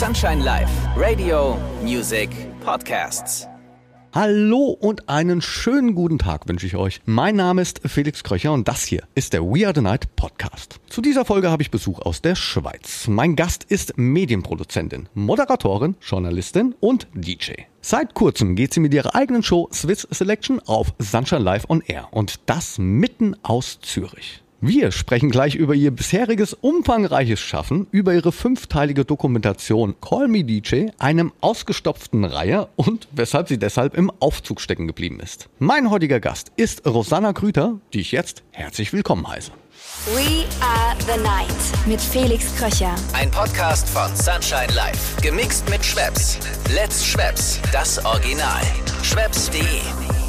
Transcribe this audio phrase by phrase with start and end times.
[0.00, 2.30] Sunshine Live, Radio, Music,
[2.64, 3.46] Podcasts.
[4.14, 7.02] Hallo und einen schönen guten Tag wünsche ich euch.
[7.04, 10.80] Mein Name ist Felix Kröcher und das hier ist der We Are the Night Podcast.
[10.88, 13.08] Zu dieser Folge habe ich Besuch aus der Schweiz.
[13.08, 17.64] Mein Gast ist Medienproduzentin, Moderatorin, Journalistin und DJ.
[17.82, 22.08] Seit kurzem geht sie mit ihrer eigenen Show Swiss Selection auf Sunshine Live on Air
[22.10, 24.42] und das mitten aus Zürich.
[24.62, 30.88] Wir sprechen gleich über ihr bisheriges umfangreiches Schaffen, über ihre fünfteilige Dokumentation Call Me DJ,
[30.98, 35.48] einem ausgestopften Reihe und weshalb sie deshalb im Aufzug stecken geblieben ist.
[35.58, 39.50] Mein heutiger Gast ist Rosanna Krüter, die ich jetzt herzlich willkommen heiße.
[40.14, 42.94] We are the night mit Felix Kröcher.
[43.14, 45.16] Ein Podcast von Sunshine Live.
[45.22, 46.38] Gemixt mit Schwepps.
[46.74, 47.58] Let's Schwepps.
[47.72, 48.60] Das Original.
[49.02, 50.19] Schwepps.de.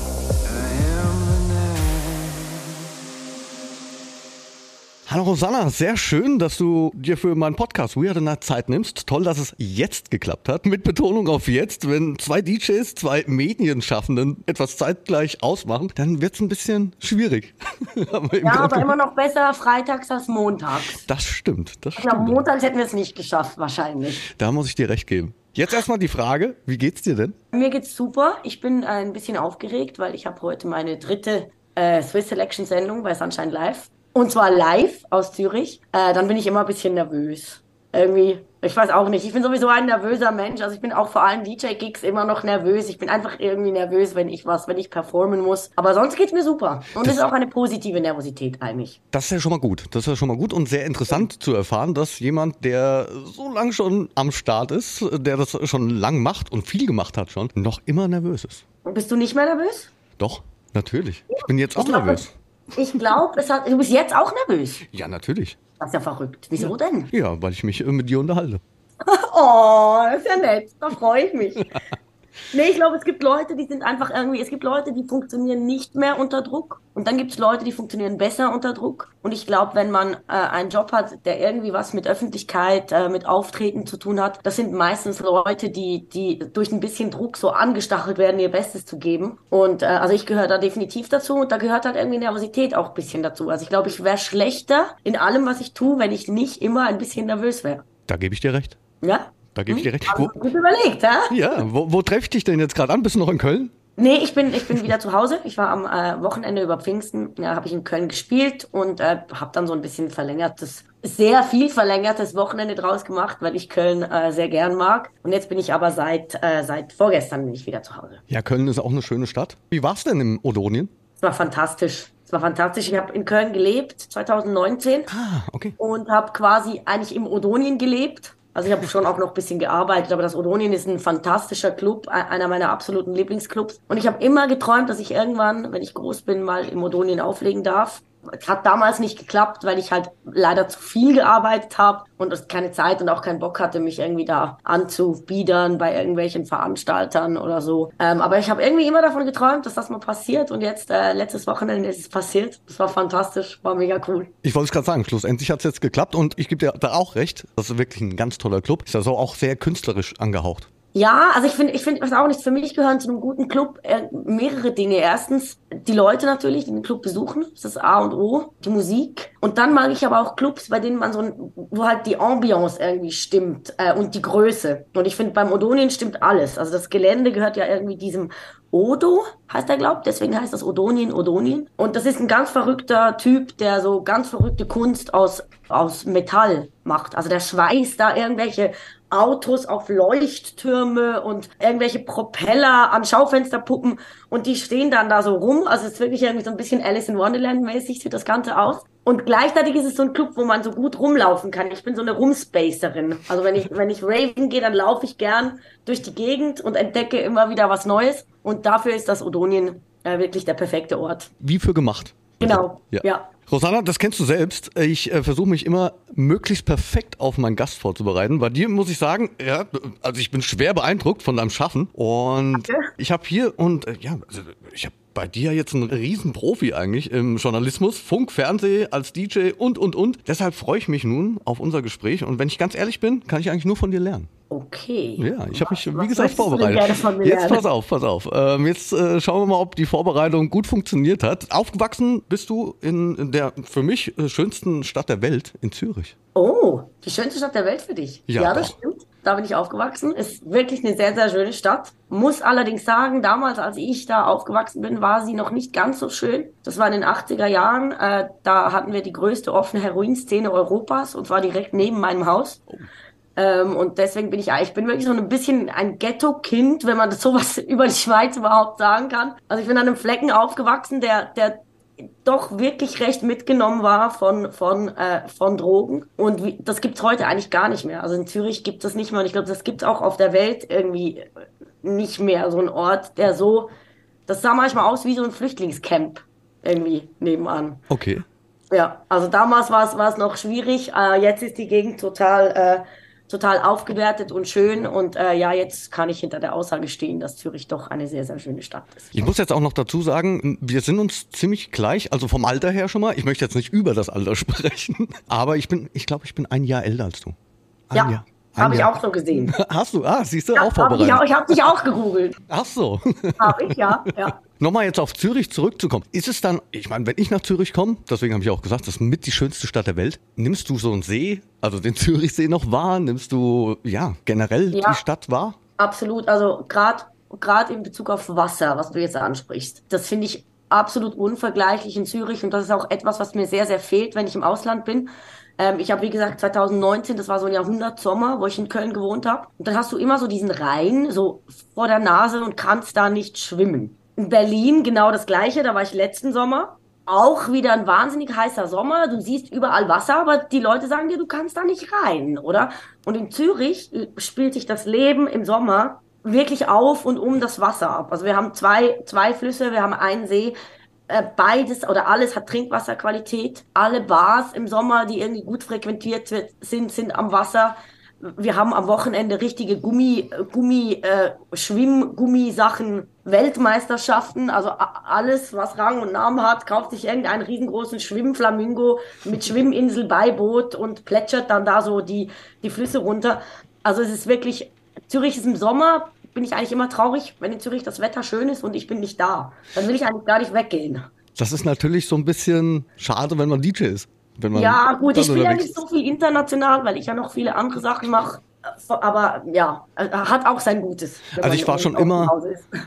[5.11, 8.69] Hallo Rosanna, sehr schön, dass du dir für meinen Podcast We Are the Night Zeit
[8.69, 9.07] nimmst.
[9.07, 10.65] Toll, dass es jetzt geklappt hat.
[10.65, 11.89] Mit Betonung auf jetzt.
[11.89, 17.53] Wenn zwei DJs, zwei Medienschaffenden etwas zeitgleich ausmachen, dann wird es ein bisschen schwierig.
[18.13, 21.05] aber ja, aber immer noch besser freitags als montags.
[21.07, 21.85] Das stimmt.
[21.85, 24.33] Das ich glaube, montags hätten wir es nicht geschafft, wahrscheinlich.
[24.37, 25.33] Da muss ich dir recht geben.
[25.51, 27.33] Jetzt erstmal die Frage, wie geht's dir denn?
[27.51, 28.37] Mir geht's super.
[28.43, 33.03] Ich bin ein bisschen aufgeregt, weil ich habe heute meine dritte äh, Swiss Selection Sendung
[33.03, 33.89] bei Sunshine Live.
[34.13, 35.81] Und zwar live aus Zürich.
[35.91, 37.61] Äh, dann bin ich immer ein bisschen nervös.
[37.93, 39.25] Irgendwie, ich weiß auch nicht.
[39.25, 40.61] Ich bin sowieso ein nervöser Mensch.
[40.61, 42.87] Also ich bin auch vor allem DJ-Gigs immer noch nervös.
[42.87, 45.71] Ich bin einfach irgendwie nervös, wenn ich was, wenn ich performen muss.
[45.75, 46.81] Aber sonst geht's mir super.
[46.93, 49.01] Und es ist auch eine positive Nervosität eigentlich.
[49.11, 49.85] Das ist ja schon mal gut.
[49.91, 51.39] Das ist ja schon mal gut und sehr interessant ja.
[51.41, 56.19] zu erfahren, dass jemand, der so lange schon am Start ist, der das schon lang
[56.19, 58.63] macht und viel gemacht hat schon, noch immer nervös ist.
[58.83, 59.89] Und bist du nicht mehr nervös?
[60.17, 61.25] Doch, natürlich.
[61.27, 62.31] Ich bin jetzt auch ich nervös.
[62.77, 63.43] Ich glaube.
[63.67, 64.79] Du bist jetzt auch nervös.
[64.91, 65.57] Ja, natürlich.
[65.79, 66.47] Das ist ja verrückt.
[66.49, 66.77] Wieso ja.
[66.77, 67.07] denn?
[67.11, 68.59] Ja, weil ich mich äh, mit dir unterhalte.
[69.33, 70.71] oh, das ist ja nett.
[70.79, 71.55] Da freue ich mich.
[72.53, 75.65] Nee, ich glaube, es gibt Leute, die sind einfach irgendwie, es gibt Leute, die funktionieren
[75.65, 79.13] nicht mehr unter Druck und dann gibt es Leute, die funktionieren besser unter Druck.
[79.21, 83.07] Und ich glaube, wenn man äh, einen Job hat, der irgendwie was mit Öffentlichkeit, äh,
[83.07, 87.37] mit Auftreten zu tun hat, das sind meistens Leute, die, die durch ein bisschen Druck
[87.37, 89.37] so angestachelt werden, ihr Bestes zu geben.
[89.49, 92.89] Und äh, also ich gehöre da definitiv dazu und da gehört halt irgendwie Nervosität auch
[92.89, 93.49] ein bisschen dazu.
[93.49, 96.87] Also ich glaube, ich wäre schlechter in allem, was ich tue, wenn ich nicht immer
[96.87, 97.83] ein bisschen nervös wäre.
[98.07, 98.77] Da gebe ich dir recht.
[99.01, 99.31] Ja?
[99.53, 100.07] Da gebe ich dir recht.
[100.15, 101.33] Wo, gut überlegt, ha?
[101.33, 103.03] Ja, wo, wo treffe ich dich denn jetzt gerade an?
[103.03, 103.71] Bist du noch in Köln?
[103.97, 105.39] Nee, ich bin, ich bin wieder zu Hause.
[105.43, 109.17] Ich war am äh, Wochenende über Pfingsten, ja, habe ich in Köln gespielt und äh,
[109.33, 114.01] habe dann so ein bisschen verlängertes, sehr viel verlängertes Wochenende draus gemacht, weil ich Köln
[114.01, 115.11] äh, sehr gern mag.
[115.23, 118.19] Und jetzt bin ich aber seit, äh, seit vorgestern bin ich wieder zu Hause.
[118.27, 119.57] Ja, Köln ist auch eine schöne Stadt.
[119.69, 120.87] Wie war es denn im Odonien?
[121.15, 122.07] Es war fantastisch.
[122.25, 122.87] Es war fantastisch.
[122.87, 125.01] Ich habe in Köln gelebt, 2019.
[125.09, 125.73] Ah, okay.
[125.77, 129.59] Und habe quasi eigentlich im Odonien gelebt also ich habe schon auch noch ein bisschen
[129.59, 133.79] gearbeitet, aber das Odonien ist ein fantastischer Club, einer meiner absoluten Lieblingsclubs.
[133.87, 137.21] Und ich habe immer geträumt, dass ich irgendwann, wenn ich groß bin, mal im Odonien
[137.21, 138.01] auflegen darf
[138.47, 143.01] hat damals nicht geklappt, weil ich halt leider zu viel gearbeitet habe und keine Zeit
[143.01, 147.91] und auch keinen Bock hatte, mich irgendwie da anzubiedern bei irgendwelchen Veranstaltern oder so.
[147.99, 151.13] Ähm, aber ich habe irgendwie immer davon geträumt, dass das mal passiert und jetzt äh,
[151.13, 152.61] letztes Wochenende ist es passiert.
[152.67, 154.27] Das war fantastisch, war mega cool.
[154.41, 156.93] Ich wollte es gerade sagen, schlussendlich hat es jetzt geklappt und ich gebe dir da
[156.93, 157.47] auch recht.
[157.55, 158.83] Das ist wirklich ein ganz toller Club.
[158.85, 160.70] Ist also auch sehr künstlerisch angehaucht.
[160.93, 163.47] Ja, also ich finde, ich finde, was auch nicht für mich gehören zu einem guten
[163.47, 164.97] Club äh, mehrere Dinge.
[164.97, 169.31] Erstens die Leute natürlich, die den Club besuchen, das ist A und O, die Musik.
[169.39, 172.17] Und dann mag ich aber auch Clubs, bei denen man so, ein, wo halt die
[172.17, 174.85] Ambiance irgendwie stimmt äh, und die Größe.
[174.93, 176.57] Und ich finde, beim Odonien stimmt alles.
[176.57, 178.29] Also das Gelände gehört ja irgendwie diesem
[178.71, 181.69] Odo, heißt er, glaubt, deswegen heißt das Odonien, Odonien.
[181.77, 186.69] Und das ist ein ganz verrückter Typ, der so ganz verrückte Kunst aus, aus Metall
[186.83, 187.15] macht.
[187.15, 188.71] Also der schweißt da irgendwelche
[189.11, 193.99] Autos auf Leuchttürme und irgendwelche Propeller an Schaufensterpuppen
[194.29, 195.67] und die stehen dann da so rum.
[195.67, 198.57] Also es ist wirklich irgendwie so ein bisschen Alice in Wonderland mäßig sieht das Ganze
[198.57, 198.83] aus.
[199.03, 201.71] Und gleichzeitig ist es so ein Club, wo man so gut rumlaufen kann.
[201.71, 203.17] Ich bin so eine Rumspacerin.
[203.27, 206.75] Also wenn ich, wenn ich raven gehe, dann laufe ich gern durch die Gegend und
[206.75, 208.25] entdecke immer wieder was Neues.
[208.43, 211.31] Und dafür ist das Odonien äh, wirklich der perfekte Ort.
[211.39, 212.13] Wie für gemacht.
[212.39, 213.01] Genau, ja.
[213.03, 213.29] ja.
[213.51, 214.71] Rosanna, das kennst du selbst.
[214.77, 218.39] Ich äh, versuche mich immer möglichst perfekt auf meinen Gast vorzubereiten.
[218.39, 219.65] Bei dir muss ich sagen, ja,
[220.01, 221.89] also ich bin schwer beeindruckt von deinem Schaffen.
[221.91, 222.73] Und Danke.
[222.97, 227.11] ich habe hier und äh, ja, also ich habe bei dir jetzt einen Riesenprofi eigentlich
[227.11, 230.19] im Journalismus, Funk, Fernseh, als DJ und, und, und.
[230.27, 232.23] Deshalb freue ich mich nun auf unser Gespräch.
[232.23, 234.27] Und wenn ich ganz ehrlich bin, kann ich eigentlich nur von dir lernen.
[234.49, 235.15] Okay.
[235.17, 236.97] Ja, ich habe mich, wie gesagt, vorbereitet.
[237.23, 238.29] Jetzt pass auf, pass auf.
[238.33, 241.51] Ähm, jetzt äh, schauen wir mal, ob die Vorbereitung gut funktioniert hat.
[241.51, 246.17] Aufgewachsen bist du in, der für mich äh, schönsten Stadt der Welt, in Zürich.
[246.33, 248.23] Oh, die schönste Stadt der Welt für dich.
[248.27, 249.05] Ja, ja das stimmt.
[249.23, 250.13] Da bin ich aufgewachsen.
[250.13, 251.91] Ist wirklich eine sehr, sehr schöne Stadt.
[252.09, 256.09] Muss allerdings sagen, damals, als ich da aufgewachsen bin, war sie noch nicht ganz so
[256.09, 256.49] schön.
[256.63, 257.91] Das war in den 80er Jahren.
[257.91, 262.61] Äh, da hatten wir die größte offene Heroinszene Europas und zwar direkt neben meinem Haus.
[263.35, 267.09] Ähm, und deswegen bin ich, ich bin wirklich so ein bisschen ein Ghetto-Kind, wenn man
[267.09, 269.35] das sowas über die Schweiz überhaupt sagen kann.
[269.47, 271.59] Also ich bin an einem Flecken aufgewachsen, der, der
[272.23, 276.05] doch wirklich recht mitgenommen war von, von, äh, von Drogen.
[276.17, 278.03] Und wie, das gibt's heute eigentlich gar nicht mehr.
[278.03, 279.21] Also in Zürich gibt es nicht mehr.
[279.21, 281.23] Und ich glaube, das gibt's auch auf der Welt irgendwie
[281.81, 282.51] nicht mehr.
[282.51, 283.69] So ein Ort, der so,
[284.25, 286.21] das sah manchmal aus wie so ein Flüchtlingscamp
[286.63, 287.79] irgendwie nebenan.
[287.89, 288.23] Okay.
[288.71, 290.93] Ja, also damals war es, war es noch schwierig.
[290.95, 292.83] Äh, jetzt ist die Gegend total äh,
[293.31, 294.85] total aufgewertet und schön.
[294.85, 298.25] Und äh, ja, jetzt kann ich hinter der Aussage stehen, dass Zürich doch eine sehr,
[298.25, 299.07] sehr schöne Stadt ist.
[299.13, 302.69] Ich muss jetzt auch noch dazu sagen, wir sind uns ziemlich gleich, also vom Alter
[302.69, 303.17] her schon mal.
[303.17, 306.45] Ich möchte jetzt nicht über das Alter sprechen, aber ich bin, ich glaube, ich bin
[306.45, 307.33] ein Jahr älter als du.
[307.89, 308.11] Ein ja.
[308.11, 308.25] Jahr.
[308.57, 309.53] Habe ich auch so gesehen.
[309.69, 310.03] Hast du?
[310.03, 311.11] Ah, siehst du, ja, auch vorbereitet.
[311.11, 312.35] Hab ich ich habe dich auch gegoogelt.
[312.49, 312.99] Ach so.
[313.39, 314.03] Habe ich, ja.
[314.17, 314.41] ja.
[314.61, 316.05] Nochmal jetzt auf Zürich zurückzukommen.
[316.11, 318.81] Ist es dann, ich meine, wenn ich nach Zürich komme, deswegen habe ich auch gesagt,
[318.87, 321.95] das ist mit die schönste Stadt der Welt, nimmst du so einen See, also den
[321.95, 322.99] Zürichsee noch wahr?
[322.99, 324.91] Nimmst du, ja, generell Ja.
[324.91, 325.55] die Stadt wahr?
[325.77, 326.27] Absolut.
[326.27, 327.05] Also gerade
[327.39, 332.05] gerade in Bezug auf Wasser, was du jetzt ansprichst, das finde ich absolut unvergleichlich in
[332.05, 334.85] Zürich und das ist auch etwas, was mir sehr, sehr fehlt, wenn ich im Ausland
[334.85, 335.09] bin.
[335.57, 338.93] Ähm, ich habe, wie gesagt, 2019, das war so ein Jahrhundertsommer, wo ich in Köln
[338.93, 339.47] gewohnt habe.
[339.57, 341.41] Und dann hast du immer so diesen Rhein so
[341.73, 343.97] vor der Nase und kannst da nicht schwimmen.
[344.15, 346.77] In Berlin genau das Gleiche, da war ich letzten Sommer.
[347.05, 349.07] Auch wieder ein wahnsinnig heißer Sommer.
[349.07, 352.69] Du siehst überall Wasser, aber die Leute sagen dir, du kannst da nicht rein, oder?
[353.05, 357.89] Und in Zürich spielt sich das Leben im Sommer wirklich auf und um das Wasser
[357.89, 358.11] ab.
[358.11, 360.53] Also wir haben zwei, zwei Flüsse, wir haben einen See.
[361.07, 363.65] Äh, Beides oder alles hat Trinkwasserqualität.
[363.73, 366.27] Alle Bars im Sommer, die irgendwie gut frequentiert
[366.61, 367.75] sind, sind am Wasser.
[368.37, 376.13] Wir haben am Wochenende richtige Gummi, Gummi, äh, Schwimmgummisachen, Weltmeisterschaften, also alles, was Rang und
[376.13, 382.01] Namen hat, kauft sich irgendeinen riesengroßen Schwimmflamingo mit Schwimminsel, Beiboot und plätschert dann da so
[382.01, 382.29] die,
[382.61, 383.41] die Flüsse runter.
[383.81, 384.71] Also es ist wirklich,
[385.07, 388.49] Zürich ist im Sommer, bin ich eigentlich immer traurig, wenn in Zürich das Wetter schön
[388.49, 389.51] ist und ich bin nicht da.
[389.75, 391.03] Dann will ich eigentlich gar nicht weggehen.
[391.37, 394.07] Das ist natürlich so ein bisschen schade, wenn man DJ ist.
[394.41, 397.31] Wenn man Ja, gut, ich spiele ja nicht so viel international, weil ich ja noch
[397.31, 398.41] viele andere Sachen mache.
[398.87, 401.19] Aber ja, äh, hat auch sein Gutes.
[401.41, 402.29] Also ich war schon immer,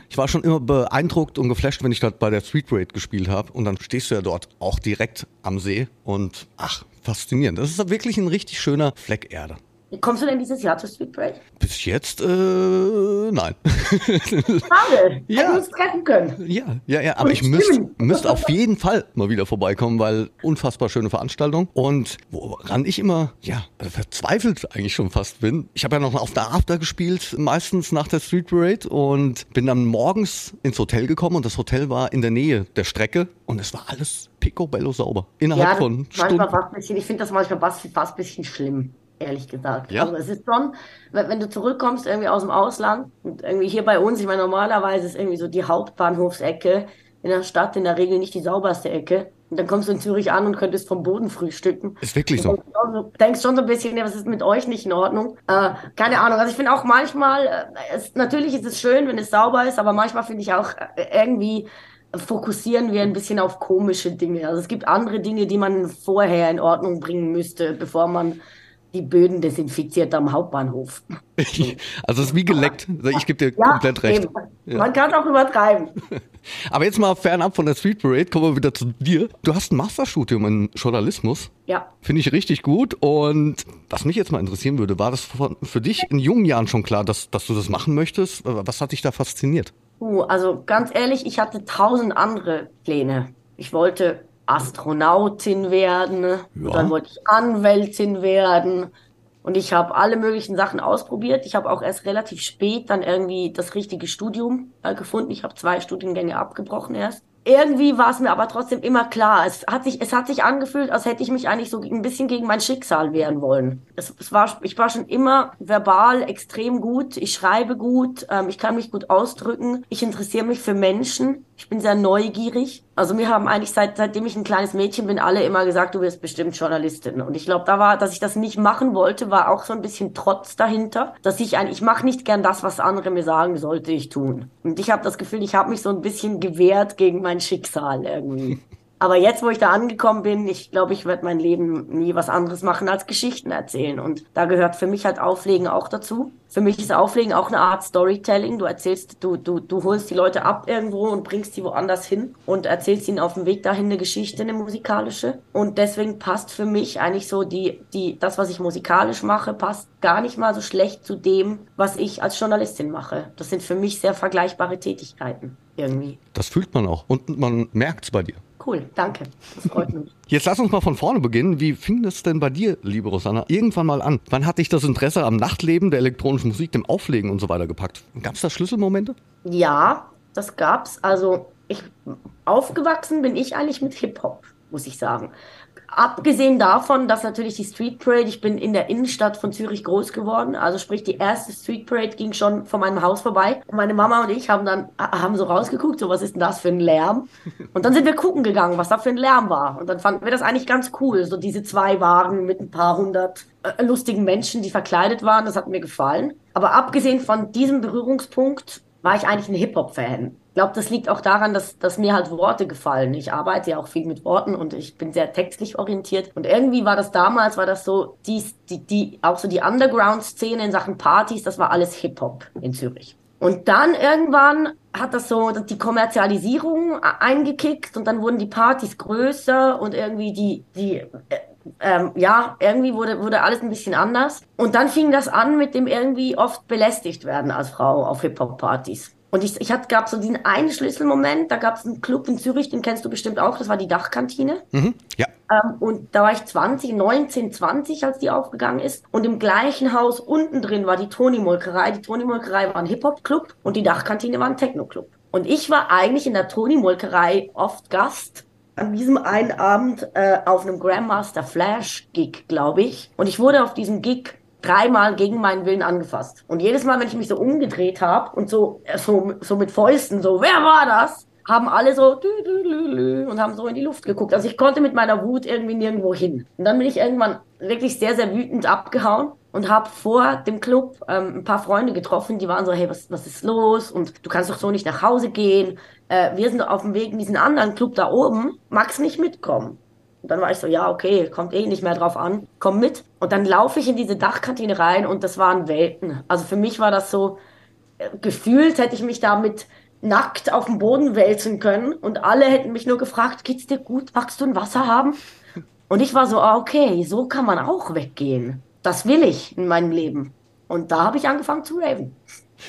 [0.09, 3.27] ich war schon immer beeindruckt und geflasht, wenn ich dort bei der Street Parade gespielt
[3.27, 3.51] habe.
[3.51, 7.59] Und dann stehst du ja dort auch direkt am See und ach, faszinierend.
[7.59, 9.57] Das ist wirklich ein richtig schöner Fleck Erde.
[10.01, 11.35] Kommst du denn dieses Jahr zur Street Parade?
[11.59, 13.55] Bis jetzt, äh, nein.
[14.09, 15.21] Schade.
[15.27, 15.41] Ja.
[15.43, 16.33] Hätten uns treffen können.
[16.47, 20.29] ja, ja, ja, aber Und ich müsste müsst auf jeden Fall mal wieder vorbeikommen, weil
[20.41, 21.67] unfassbar schöne Veranstaltung.
[21.73, 26.31] Und woran ich immer, ja, verzweifelt eigentlich schon fast bin, ich habe ja noch auf
[26.31, 31.35] der After gespielt, meistens nach der Street Parade und bin dann morgens ins Hotel gekommen
[31.35, 35.27] und das Hotel war in der Nähe der Strecke und es war alles picobello sauber.
[35.39, 36.49] Innerhalb Ja, von manchmal Stunden.
[36.51, 39.91] fast ein bisschen, ich finde das manchmal fast, fast ein bisschen schlimm, ehrlich gesagt.
[39.91, 40.03] Ja?
[40.03, 40.73] Also es ist schon,
[41.11, 45.05] wenn, du zurückkommst irgendwie aus dem Ausland und irgendwie hier bei uns, ich meine, normalerweise
[45.05, 46.87] ist irgendwie so die Hauptbahnhofsecke
[47.23, 49.31] in der Stadt in der Regel nicht die sauberste Ecke.
[49.49, 51.95] Und dann kommst du in Zürich an und könntest vom Boden frühstücken.
[52.01, 52.57] Ist wirklich so.
[52.93, 55.37] Du denkst schon so ein bisschen, was ist mit euch nicht in Ordnung?
[55.47, 56.39] Äh, keine Ahnung.
[56.39, 59.79] Also ich finde auch manchmal, äh, es, natürlich ist es schön, wenn es sauber ist,
[59.79, 61.67] aber manchmal finde ich auch äh, irgendwie
[62.15, 64.47] fokussieren wir ein bisschen auf komische Dinge.
[64.47, 68.41] Also es gibt andere Dinge, die man vorher in Ordnung bringen müsste, bevor man
[68.95, 71.03] die Böden desinfiziert am Hauptbahnhof.
[72.07, 72.87] Also es ist wie geleckt.
[73.17, 74.23] Ich gebe dir komplett recht.
[74.65, 74.77] eben.
[74.77, 75.89] Man kann auch übertreiben.
[76.71, 79.27] Aber jetzt mal fernab von der Street Parade, kommen wir wieder zu dir.
[79.43, 81.51] Du hast ein Masterstudium in Journalismus.
[81.65, 81.87] Ja.
[81.99, 82.93] Finde ich richtig gut.
[83.01, 85.27] Und was mich jetzt mal interessieren würde, war das
[85.63, 88.43] für dich in jungen Jahren schon klar, dass, dass du das machen möchtest?
[88.45, 89.73] Was hat dich da fasziniert?
[89.99, 93.33] Uh, also ganz ehrlich, ich hatte tausend andere Pläne.
[93.57, 96.23] Ich wollte Astronautin werden,
[96.55, 96.71] Ja.
[96.71, 98.91] dann wollte ich Anwältin werden
[99.43, 101.45] und ich habe alle möglichen Sachen ausprobiert.
[101.45, 105.31] Ich habe auch erst relativ spät dann irgendwie das richtige Studium äh, gefunden.
[105.31, 107.23] Ich habe zwei Studiengänge abgebrochen erst.
[107.47, 109.45] Irgendwie war es mir aber trotzdem immer klar.
[109.45, 112.27] Es hat sich, es hat sich angefühlt, als hätte ich mich eigentlich so ein bisschen
[112.27, 113.83] gegen mein Schicksal wehren wollen.
[113.95, 117.17] Es, es war, ich war schon immer verbal extrem gut.
[117.17, 118.25] Ich schreibe gut.
[118.31, 119.85] Ähm, ich kann mich gut ausdrücken.
[119.89, 121.45] Ich interessiere mich für Menschen.
[121.57, 122.83] Ich bin sehr neugierig.
[122.95, 126.01] Also mir haben eigentlich seit, seitdem ich ein kleines Mädchen bin, alle immer gesagt, du
[126.01, 127.21] wirst bestimmt Journalistin.
[127.21, 129.81] Und ich glaube, da war, dass ich das nicht machen wollte, war auch so ein
[129.81, 133.57] bisschen Trotz dahinter, dass ich eigentlich, ich mache nicht gern das, was andere mir sagen,
[133.57, 134.51] sollte ich tun.
[134.63, 138.05] Und ich habe das Gefühl, ich habe mich so ein bisschen gewehrt gegen mein Schicksal
[138.05, 138.59] irgendwie.
[138.97, 142.29] Aber jetzt, wo ich da angekommen bin, ich glaube, ich werde mein Leben nie was
[142.29, 143.99] anderes machen als Geschichten erzählen.
[143.99, 146.31] Und da gehört für mich halt Auflegen auch dazu.
[146.47, 148.57] Für mich ist Auflegen auch eine Art Storytelling.
[148.57, 152.35] Du erzählst, du, du, du holst die Leute ab irgendwo und bringst sie woanders hin
[152.45, 155.39] und erzählst ihnen auf dem Weg dahin eine Geschichte, eine musikalische.
[155.51, 159.89] Und deswegen passt für mich eigentlich so die, die, das, was ich musikalisch mache, passt
[159.99, 163.31] gar nicht mal so schlecht zu dem, was ich als Journalistin mache.
[163.35, 166.17] Das sind für mich sehr vergleichbare Tätigkeiten irgendwie.
[166.33, 168.35] Das fühlt man auch und man merkt es bei dir.
[168.65, 169.25] Cool, danke.
[169.55, 170.11] Das freut mich.
[170.27, 171.59] Jetzt lass uns mal von vorne beginnen.
[171.59, 174.19] Wie fing das denn bei dir, liebe Rosanna, irgendwann mal an?
[174.29, 177.67] Wann hat dich das Interesse am Nachtleben, der elektronischen Musik, dem Auflegen und so weiter
[177.67, 178.03] gepackt?
[178.21, 179.15] Gab es da Schlüsselmomente?
[179.43, 180.97] Ja, das gab's.
[181.03, 181.83] Also ich
[182.45, 185.31] aufgewachsen bin ich eigentlich mit Hip-Hop, muss ich sagen.
[185.87, 190.13] Abgesehen davon, dass natürlich die Street Parade, ich bin in der Innenstadt von Zürich groß
[190.13, 193.61] geworden, also sprich die erste Street Parade ging schon von meinem Haus vorbei.
[193.67, 196.59] Und meine Mama und ich haben dann haben so rausgeguckt, so was ist denn das
[196.59, 197.27] für ein Lärm?
[197.73, 199.77] Und dann sind wir gucken gegangen, was da für ein Lärm war.
[199.79, 202.97] Und dann fanden wir das eigentlich ganz cool, so diese zwei Wagen mit ein paar
[202.97, 206.33] hundert äh, lustigen Menschen, die verkleidet waren, das hat mir gefallen.
[206.53, 210.35] Aber abgesehen von diesem Berührungspunkt war ich eigentlich ein Hip-Hop-Fan.
[210.55, 213.13] Glaube, das liegt auch daran, dass, dass mir halt Worte gefallen.
[213.13, 216.31] Ich arbeite ja auch viel mit Worten und ich bin sehr textlich orientiert.
[216.33, 220.63] Und irgendwie war das damals, war das so, die, die, die auch so die Underground-Szene
[220.63, 223.17] in Sachen Partys, das war alles Hip-Hop in Zürich.
[223.39, 229.81] Und dann irgendwann hat das so die Kommerzialisierung eingekickt und dann wurden die Partys größer
[229.81, 231.07] und irgendwie die, die, äh,
[231.81, 234.41] ähm, ja, irgendwie wurde, wurde alles ein bisschen anders.
[234.55, 239.14] Und dann fing das an mit dem irgendwie oft belästigt werden als Frau auf Hip-Hop-Partys.
[239.35, 242.37] Und ich, ich hatte, gab so diesen einen Schlüsselmoment, da gab es einen Club in
[242.37, 244.61] Zürich, den kennst du bestimmt auch, das war die Dachkantine.
[244.71, 245.25] Mhm, ja.
[245.51, 249.03] Ähm, und da war ich 20, 19, 20, als die aufgegangen ist.
[249.11, 251.91] Und im gleichen Haus unten drin war die Toni-Molkerei.
[251.91, 255.09] Die Toni-Molkerei war ein Hip-Hop-Club und die Dachkantine war ein Techno-Club.
[255.31, 258.45] Und ich war eigentlich in der Toni-Molkerei oft Gast
[258.77, 263.11] an diesem einen Abend äh, auf einem Grandmaster Flash Gig, glaube ich.
[263.17, 264.35] Und ich wurde auf diesem Gig
[264.65, 266.43] dreimal gegen meinen Willen angefasst.
[266.47, 269.71] Und jedes Mal, wenn ich mich so umgedreht habe und so, äh, so, so mit
[269.71, 271.27] Fäusten, so, wer war das?
[271.47, 272.19] Haben alle so
[273.29, 274.33] und haben so in die Luft geguckt.
[274.33, 276.47] Also ich konnte mit meiner Wut irgendwie nirgendwo hin.
[276.57, 280.97] Und dann bin ich irgendwann wirklich sehr, sehr wütend abgehauen und habe vor dem Club
[281.07, 283.91] ähm, ein paar Freunde getroffen, die waren so, hey, was, was ist los?
[283.91, 285.77] Und du kannst doch so nicht nach Hause gehen.
[286.09, 288.59] Äh, wir sind auf dem Weg in diesen anderen Club da oben.
[288.69, 289.77] Magst nicht mitkommen?
[290.25, 293.03] Und dann war ich so, ja, okay, kommt eh nicht mehr drauf an, komm mit.
[293.19, 296.23] Und dann laufe ich in diese Dachkantine rein und das waren Welten.
[296.27, 297.37] Also für mich war das so,
[297.99, 299.67] äh, gefühlt hätte ich mich damit
[300.01, 304.13] nackt auf dem Boden wälzen können und alle hätten mich nur gefragt, geht's dir gut,
[304.15, 305.13] magst du ein Wasser haben?
[305.89, 308.63] Und ich war so, ah, okay, so kann man auch weggehen.
[308.81, 310.33] Das will ich in meinem Leben.
[310.67, 312.15] Und da habe ich angefangen zu raven.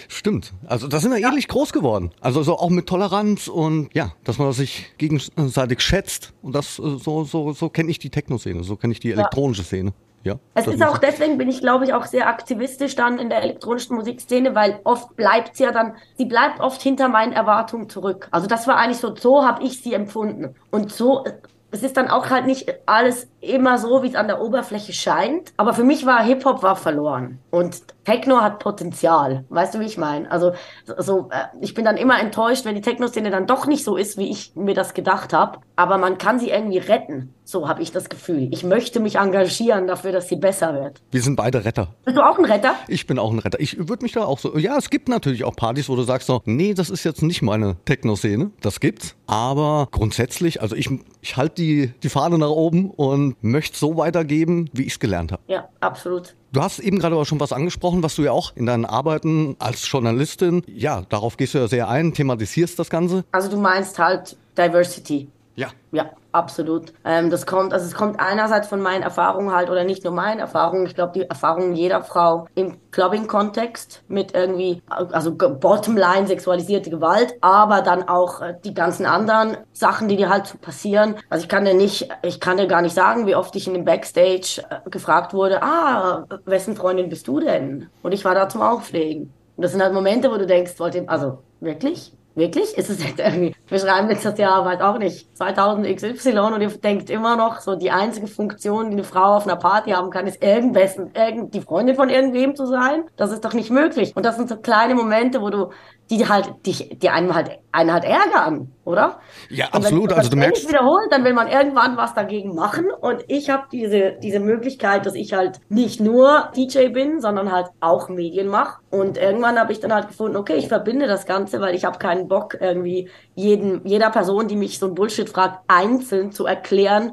[0.08, 0.52] Stimmt.
[0.66, 1.28] Also da sind wir ja.
[1.28, 2.10] ähnlich groß geworden.
[2.20, 6.32] Also so auch mit Toleranz und ja, dass man sich gegenseitig schätzt.
[6.42, 9.62] Und das äh, so, so, so kenne ich die Techno-Szene, so kenne ich die elektronische
[9.62, 9.66] ja.
[9.66, 9.92] Szene.
[10.24, 13.44] Ja, es ist auch deswegen bin ich, glaube ich, auch sehr aktivistisch dann in der
[13.44, 18.26] elektronischen Musikszene, weil oft bleibt sie ja dann, sie bleibt oft hinter meinen Erwartungen zurück.
[18.32, 20.56] Also das war eigentlich so, so habe ich sie empfunden.
[20.72, 21.22] Und so
[21.70, 25.52] es ist dann auch halt nicht alles immer so, wie es an der Oberfläche scheint.
[25.56, 27.38] Aber für mich war Hip-Hop war verloren.
[27.50, 29.44] Und Techno hat Potenzial.
[29.48, 30.30] Weißt du, wie ich meine?
[30.30, 30.52] Also,
[30.98, 34.16] so, äh, ich bin dann immer enttäuscht, wenn die Techno-Szene dann doch nicht so ist,
[34.16, 35.58] wie ich mir das gedacht habe.
[35.74, 37.34] Aber man kann sie irgendwie retten.
[37.44, 38.48] So habe ich das Gefühl.
[38.50, 41.00] Ich möchte mich engagieren dafür, dass sie besser wird.
[41.10, 41.94] Wir sind beide Retter.
[42.04, 42.74] Bist du auch ein Retter?
[42.88, 43.60] Ich bin auch ein Retter.
[43.60, 44.56] Ich würde mich da auch so.
[44.58, 47.42] Ja, es gibt natürlich auch Partys, wo du sagst so, nee, das ist jetzt nicht
[47.42, 48.50] meine Techno-Szene.
[48.60, 49.14] Das gibt's.
[49.26, 54.70] Aber grundsätzlich, also ich, ich halte die, die Fahne nach oben und möchte so weitergeben,
[54.72, 55.42] wie ich es gelernt habe.
[55.46, 56.34] Ja, absolut.
[56.52, 59.56] Du hast eben gerade auch schon was angesprochen, was du ja auch in deinen Arbeiten
[59.58, 63.24] als Journalistin, ja, darauf gehst du ja sehr ein, thematisierst das Ganze.
[63.32, 65.28] Also du meinst halt Diversity.
[65.54, 65.68] Ja.
[65.92, 66.92] Ja, absolut.
[67.04, 70.38] Ähm, das kommt, also es kommt einerseits von meinen Erfahrungen halt, oder nicht nur meinen
[70.38, 77.34] Erfahrungen, ich glaube, die Erfahrungen jeder Frau im Clubbing-Kontext mit irgendwie, also Bottomline, sexualisierte Gewalt,
[77.40, 81.16] aber dann auch äh, die ganzen anderen Sachen, die dir halt passieren.
[81.30, 83.74] Also ich kann dir nicht, ich kann dir gar nicht sagen, wie oft ich in
[83.74, 87.88] dem Backstage äh, gefragt wurde, ah, wessen Freundin bist du denn?
[88.02, 89.32] Und ich war da zum Auflegen.
[89.56, 92.12] Und das sind halt Momente, wo du denkst, wollt ihr, also wirklich?
[92.36, 92.76] Wirklich?
[92.76, 96.60] Ist es jetzt irgendwie, wir schreiben jetzt das Jahr, weiß auch nicht, 2000 XY und
[96.60, 100.10] ihr denkt immer noch, so die einzige Funktion, die eine Frau auf einer Party haben
[100.10, 103.04] kann, ist irgendwessen, irgend, die Freundin von irgendwem zu sein?
[103.16, 104.14] Das ist doch nicht möglich.
[104.14, 105.70] Und das sind so kleine Momente, wo du,
[106.10, 108.75] die halt, dich, die einem halt, einen halt ärgern.
[108.86, 109.18] Oder?
[109.50, 110.10] Ja, wenn absolut.
[110.12, 112.86] das Also du merkst, wiederholt, dann will man irgendwann was dagegen machen.
[113.00, 117.66] Und ich habe diese, diese Möglichkeit, dass ich halt nicht nur DJ bin, sondern halt
[117.80, 118.80] auch Medien mache.
[118.90, 121.98] Und irgendwann habe ich dann halt gefunden, okay, ich verbinde das Ganze, weil ich habe
[121.98, 127.12] keinen Bock, irgendwie jeden, jeder Person, die mich so ein Bullshit fragt, einzeln zu erklären,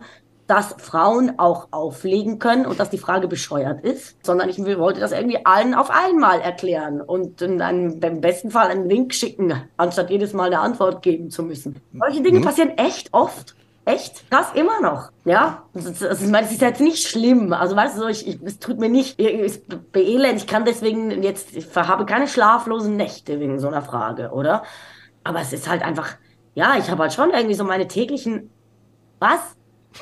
[0.53, 5.11] dass Frauen auch auflegen können und dass die Frage bescheuert ist, sondern ich wollte das
[5.11, 10.11] irgendwie allen auf einmal erklären und in einem, im besten Fall einen Link schicken, anstatt
[10.11, 11.81] jedes Mal eine Antwort geben zu müssen.
[11.97, 12.43] Solche Dinge Mhm.
[12.43, 13.55] passieren echt oft.
[13.85, 14.23] Echt?
[14.29, 15.11] Das immer noch.
[15.25, 15.63] Ja?
[15.73, 17.51] Das, ist- das, ist- ich meine, es ist jetzt nicht schlimm.
[17.51, 19.59] Also, weißt du, ich, ich, es tut mir nicht, es
[19.91, 20.35] beelend.
[20.37, 24.63] Ich kann deswegen jetzt, ich habe keine schlaflosen Nächte wegen so einer Frage, oder?
[25.25, 26.09] Aber es ist halt einfach,
[26.55, 28.51] ja, ich habe halt schon irgendwie so meine täglichen,
[29.19, 29.39] was?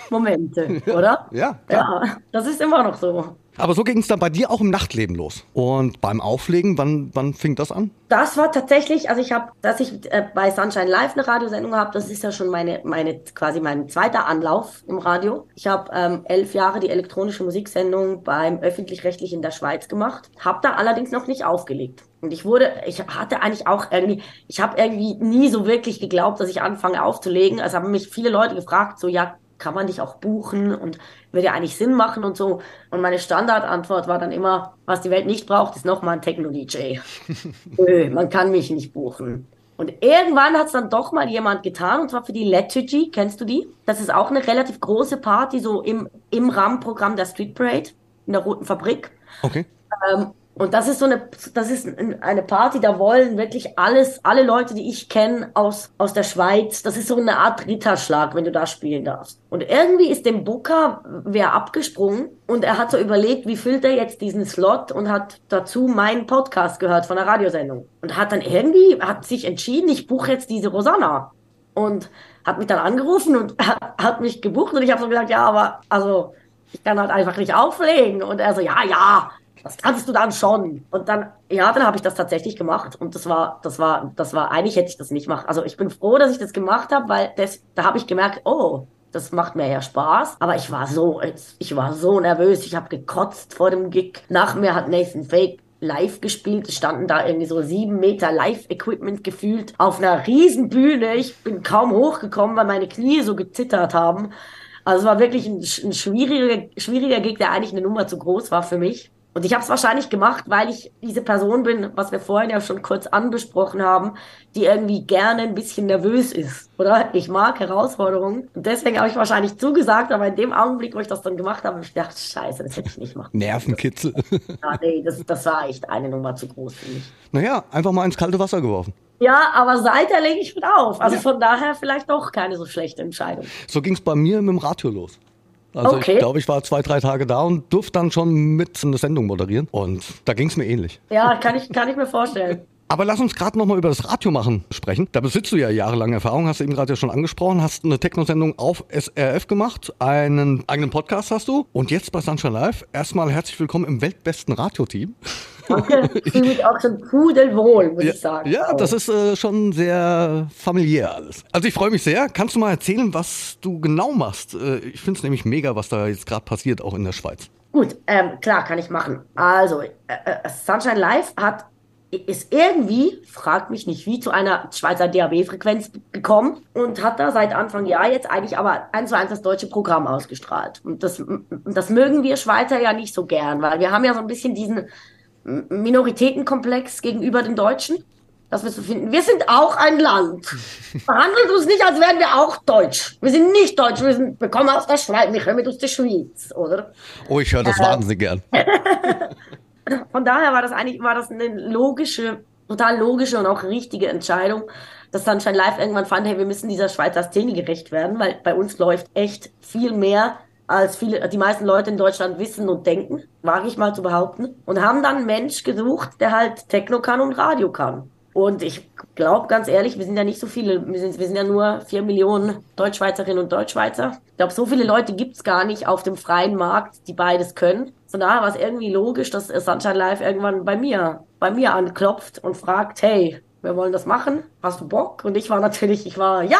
[0.10, 1.28] Momente, oder?
[1.32, 2.06] Ja, klar.
[2.06, 3.36] Ja, das ist immer noch so.
[3.58, 5.44] Aber so ging es dann bei dir auch im Nachtleben los.
[5.54, 7.92] Und beim Auflegen, wann, wann fing das an?
[8.08, 11.92] Das war tatsächlich, also ich habe, dass ich äh, bei Sunshine Live eine Radiosendung habe,
[11.94, 15.48] das ist ja schon meine, meine quasi mein zweiter Anlauf im Radio.
[15.56, 20.60] Ich habe ähm, elf Jahre die elektronische Musiksendung beim öffentlich-rechtlich in der Schweiz gemacht, habe
[20.62, 22.04] da allerdings noch nicht aufgelegt.
[22.22, 26.40] Und ich wurde, ich hatte eigentlich auch irgendwie, ich habe irgendwie nie so wirklich geglaubt,
[26.40, 27.60] dass ich anfange aufzulegen.
[27.60, 30.98] Also haben mich viele Leute gefragt, so ja, kann man dich auch buchen und
[31.32, 32.62] würde ja eigentlich Sinn machen und so.
[32.90, 37.00] Und meine Standardantwort war dann immer, was die Welt nicht braucht, ist nochmal ein Techno-DJ.
[37.78, 39.48] Nö, man kann mich nicht buchen.
[39.78, 43.40] Und irgendwann hat es dann doch mal jemand getan, und zwar für die Lethargy, kennst
[43.40, 43.68] du die?
[43.86, 47.90] Das ist auch eine relativ große Party, so im, im Rahmenprogramm der Street Parade
[48.28, 49.12] in der Roten Fabrik.
[49.42, 49.66] Okay.
[50.12, 51.88] Ähm, und das ist so eine, das ist
[52.22, 56.84] eine Party, da wollen wirklich alles, alle Leute, die ich kenne aus, aus der Schweiz,
[56.84, 59.42] das ist so eine Art Ritterschlag, wenn du da spielen darfst.
[59.50, 63.96] Und irgendwie ist dem Booker wer abgesprungen und er hat so überlegt, wie füllt er
[63.96, 67.88] jetzt diesen Slot und hat dazu meinen Podcast gehört von der Radiosendung.
[68.04, 71.32] Und hat dann irgendwie, hat sich entschieden, ich buche jetzt diese Rosanna.
[71.74, 72.12] Und
[72.46, 73.56] hat mich dann angerufen und
[73.98, 76.36] hat, mich gebucht und ich habe so gesagt, ja, aber also
[76.72, 78.22] ich kann halt einfach nicht auflegen.
[78.22, 79.32] Und er so, ja, ja,
[79.64, 80.86] das kannst du dann schon.
[80.92, 82.96] Und dann, ja, dann habe ich das tatsächlich gemacht.
[83.00, 85.48] Und das war, das war, das war, eigentlich hätte ich das nicht machen.
[85.48, 88.42] Also ich bin froh, dass ich das gemacht habe, weil das, da habe ich gemerkt,
[88.46, 90.38] oh, das macht mir ja Spaß.
[90.40, 91.22] Aber ich war so,
[91.60, 92.66] ich war so nervös.
[92.66, 94.24] Ich habe gekotzt vor dem Gig.
[94.30, 96.70] Nach mir hat Nathan Fake live gespielt.
[96.70, 101.16] Es standen da irgendwie so sieben Meter Live-Equipment gefühlt auf einer riesen Bühne.
[101.16, 104.32] Ich bin kaum hochgekommen, weil meine Knie so gezittert haben.
[104.86, 108.52] Also es war wirklich ein, ein schwieriger, schwieriger Gig, der eigentlich eine Nummer zu groß
[108.52, 109.12] war für mich.
[109.34, 112.60] Und ich habe es wahrscheinlich gemacht, weil ich diese Person bin, was wir vorhin ja
[112.60, 114.16] schon kurz anbesprochen haben,
[114.56, 117.10] die irgendwie gerne ein bisschen nervös ist, oder?
[117.14, 118.50] Ich mag Herausforderungen.
[118.54, 121.64] Und deswegen habe ich wahrscheinlich zugesagt, aber in dem Augenblick, wo ich das dann gemacht
[121.64, 123.30] habe, habe ich gedacht, scheiße, das hätte ich nicht machen.
[123.34, 124.14] Nervenkitzel.
[124.32, 127.04] Ja, nee, das, das war echt eine Nummer zu groß für mich.
[127.32, 128.94] naja, einfach mal ins kalte Wasser geworfen.
[129.22, 131.00] Ja, aber seither lege ich mit auf.
[131.00, 133.46] Also von daher vielleicht doch keine so schlechte Entscheidung.
[133.68, 135.20] So ging es bei mir mit dem Radio los.
[135.74, 136.14] Also Okay.
[136.14, 139.26] ich glaube, ich war zwei, drei Tage da und durfte dann schon mit eine Sendung
[139.28, 139.68] moderieren.
[139.72, 141.00] Und da ging es mir ähnlich.
[141.10, 142.62] Ja, kann ich, kann ich mir vorstellen.
[142.92, 145.08] Aber lass uns gerade nochmal über das Radio machen sprechen.
[145.14, 147.98] Da besitzt du ja jahrelange Erfahrung, hast du eben gerade ja schon angesprochen, hast eine
[147.98, 152.86] Techno-Sendung auf SRF gemacht, einen eigenen Podcast hast du und jetzt bei Sunshine Live.
[152.92, 155.16] Erstmal herzlich willkommen im weltbesten Radioteam.
[155.70, 156.10] Danke.
[156.26, 158.52] Ich fühle mich auch schon pudelwohl, muss ich sagen.
[158.52, 161.46] Ja, das ist äh, schon sehr familiär alles.
[161.54, 162.28] Also ich freue mich sehr.
[162.28, 164.54] Kannst du mal erzählen, was du genau machst?
[164.54, 167.50] Äh, ich finde es nämlich mega, was da jetzt gerade passiert, auch in der Schweiz.
[167.72, 169.22] Gut, ähm, klar, kann ich machen.
[169.36, 171.71] Also, äh, äh, Sunshine Live hat
[172.12, 177.56] ist irgendwie, fragt mich nicht wie, zu einer Schweizer DAB-Frequenz gekommen und hat da seit
[177.56, 180.82] Anfang Jahr jetzt eigentlich aber eins zu eins das deutsche Programm ausgestrahlt.
[180.84, 181.24] Und das,
[181.66, 184.56] das mögen wir Schweizer ja nicht so gern, weil wir haben ja so ein bisschen
[184.56, 184.90] diesen
[185.44, 188.04] Minoritätenkomplex gegenüber den Deutschen,
[188.50, 190.46] dass wir so finden, wir sind auch ein Land.
[191.08, 193.18] Behandelt uns nicht, als wären wir auch Deutsch.
[193.22, 195.88] Wir sind nicht Deutsch, wir, sind, wir kommen aus der Schweiz, wir kommen aus der
[195.88, 196.92] Schweiz, oder?
[197.30, 198.42] Oh, ich höre das wahnsinnig gern.
[200.12, 204.64] Von daher war das eigentlich war das eine logische, total logische und auch richtige Entscheidung,
[205.12, 208.56] dass Sunshine Live irgendwann fand, hey, wir müssen dieser Schweizer Szene gerecht werden, weil bei
[208.56, 213.24] uns läuft echt viel mehr als viele, die meisten Leute in Deutschland wissen und denken,
[213.42, 217.20] wage ich mal zu behaupten, und haben dann einen Mensch gesucht, der halt Techno kann
[217.20, 218.10] und Radio kann.
[218.34, 221.36] Und ich glaube ganz ehrlich, wir sind ja nicht so viele, wir sind, wir sind
[221.36, 224.18] ja nur vier Millionen Deutschschweizerinnen und Deutschschweizer.
[224.28, 227.94] Ich glaube, so viele Leute gibt's gar nicht auf dem freien Markt, die beides können.
[228.08, 232.44] Von daher war es irgendwie logisch, dass Sunshine Live irgendwann bei mir, bei mir anklopft
[232.44, 235.24] und fragt, hey, wir wollen das machen, hast du Bock?
[235.24, 236.58] Und ich war natürlich, ich war, ja,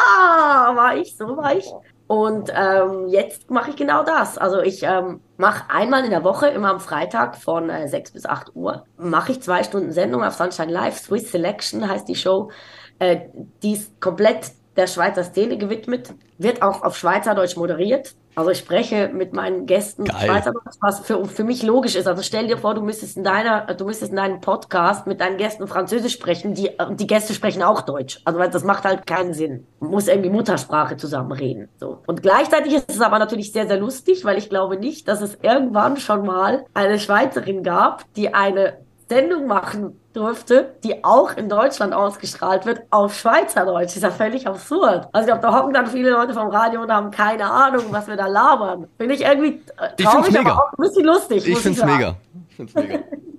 [0.74, 1.66] war ich, so war ich.
[2.06, 4.36] Und ähm, jetzt mache ich genau das.
[4.36, 8.26] Also ich ähm, mache einmal in der Woche, immer am Freitag von äh, 6 bis
[8.26, 10.98] 8 Uhr, mache ich zwei Stunden Sendung auf Sunshine Live.
[10.98, 12.50] Swiss Selection heißt die Show.
[12.98, 13.28] Äh,
[13.62, 18.14] die ist komplett der Schweizer Szene gewidmet, wird auch auf Schweizerdeutsch moderiert.
[18.34, 20.26] Also ich spreche mit meinen Gästen Geil.
[20.26, 22.06] Schweizerdeutsch, was für, für mich logisch ist.
[22.06, 25.36] Also stell dir vor, du müsstest in deiner, du müsstest in deinem Podcast mit deinen
[25.36, 28.20] Gästen Französisch sprechen, die, die Gäste sprechen auch Deutsch.
[28.24, 29.66] Also das macht halt keinen Sinn.
[29.80, 31.68] Man muss irgendwie Muttersprache zusammen reden.
[31.78, 31.98] So.
[32.06, 35.38] Und gleichzeitig ist es aber natürlich sehr, sehr lustig, weil ich glaube nicht, dass es
[35.42, 41.94] irgendwann schon mal eine Schweizerin gab, die eine Sendung machen durfte, die auch in Deutschland
[41.94, 43.86] ausgestrahlt wird, auf Schweizerdeutsch.
[43.86, 45.08] Das ist ja völlig absurd.
[45.12, 48.06] Also ich glaube, da hocken dann viele Leute vom Radio und haben keine Ahnung, was
[48.08, 48.88] wir da labern.
[48.98, 50.50] Finde ich irgendwie äh, Ich find's traurig, mega.
[50.52, 51.46] aber auch ein bisschen lustig.
[51.48, 51.92] Ich find's sagen.
[51.96, 52.14] mega.
[52.48, 52.98] Ich find's mega.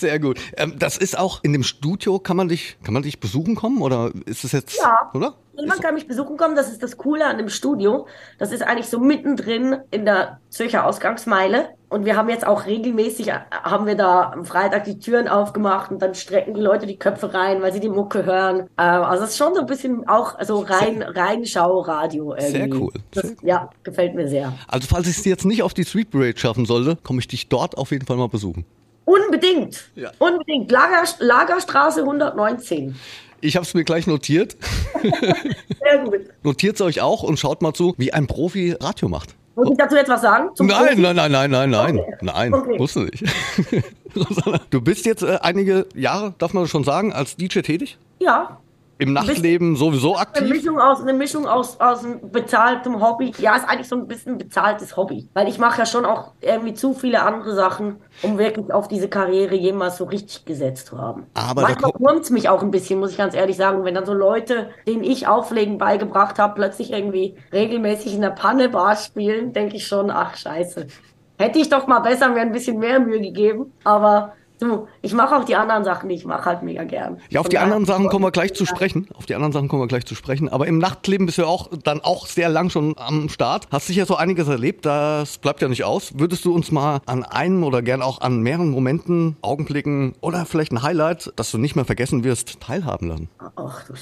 [0.00, 0.38] Sehr gut.
[0.56, 3.80] Ähm, das ist auch in dem Studio, kann man dich, kann man dich besuchen kommen
[3.80, 5.10] oder ist es jetzt, Ja.
[5.14, 5.34] oder?
[5.66, 8.06] Man kann mich besuchen kommen, das ist das Coole an dem Studio.
[8.38, 11.70] Das ist eigentlich so mittendrin in der Zürcher Ausgangsmeile.
[11.88, 15.90] Und wir haben jetzt auch regelmäßig, äh, haben wir da am Freitag die Türen aufgemacht
[15.90, 18.68] und dann strecken die Leute die Köpfe rein, weil sie die Mucke hören.
[18.76, 22.50] Ähm, also es ist schon so ein bisschen auch so rein, rein Schau-Radio irgendwie.
[22.52, 23.48] Sehr cool, Das, sehr cool.
[23.48, 24.52] Ja, gefällt mir sehr.
[24.68, 27.48] Also falls ich es jetzt nicht auf die Street Parade schaffen sollte, komme ich dich
[27.48, 28.66] dort auf jeden Fall mal besuchen.
[29.06, 29.88] Unbedingt.
[29.94, 30.10] Ja.
[30.18, 30.70] Unbedingt.
[30.70, 32.94] Lager, Lagerstraße 119.
[33.40, 34.56] Ich habe es mir gleich notiert.
[35.02, 36.20] Sehr gut.
[36.42, 39.34] Notiert es euch auch und schaut mal zu, wie ein Profi Radio macht.
[39.54, 40.50] Muss ich dazu jetzt was sagen?
[40.54, 41.98] Zum Nein, nein, nein, nein, nein, nein.
[41.98, 42.14] Okay.
[42.20, 42.76] Nein, Okay.
[42.78, 43.24] musst du nicht.
[44.16, 47.96] Rosanna, du bist jetzt äh, einige Jahre, darf man schon sagen, als DJ tätig?
[48.18, 48.58] Ja,
[48.98, 50.48] Im Nachtleben sowieso Eine aktiv?
[50.48, 53.32] Mischung aus, eine Mischung aus, aus einem bezahltem Hobby.
[53.38, 55.28] Ja, ist eigentlich so ein bisschen ein bezahltes Hobby.
[55.34, 59.08] Weil ich mache ja schon auch irgendwie zu viele andere Sachen, um wirklich auf diese
[59.08, 61.26] Karriere jemals so richtig gesetzt zu haben.
[61.34, 64.06] Aber Manchmal ko- wurmt's mich auch ein bisschen, muss ich ganz ehrlich sagen, wenn dann
[64.06, 69.76] so Leute, denen ich Auflegen beigebracht habe, plötzlich irgendwie regelmäßig in der Panne-Bar spielen, denke
[69.76, 70.86] ich schon, ach scheiße.
[71.38, 73.72] Hätte ich doch mal besser mir ein bisschen mehr Mühe gegeben.
[73.84, 77.20] Aber du, ich mache auch die anderen Sachen, die ich mache, halt mega gern.
[77.30, 79.08] Ja, auf Von die anderen Sachen kommen wir gleich zu sprechen.
[79.14, 80.48] Auf die anderen Sachen kommen wir gleich zu sprechen.
[80.48, 83.68] Aber im Nachtleben bist du ja auch dann auch sehr lang schon am Start.
[83.70, 86.18] Hast sicher so einiges erlebt, das bleibt ja nicht aus.
[86.18, 90.72] Würdest du uns mal an einem oder gern auch an mehreren Momenten, Augenblicken oder vielleicht
[90.72, 93.28] ein Highlight, das du nicht mehr vergessen wirst, teilhaben lassen?
[93.56, 93.94] Ach, du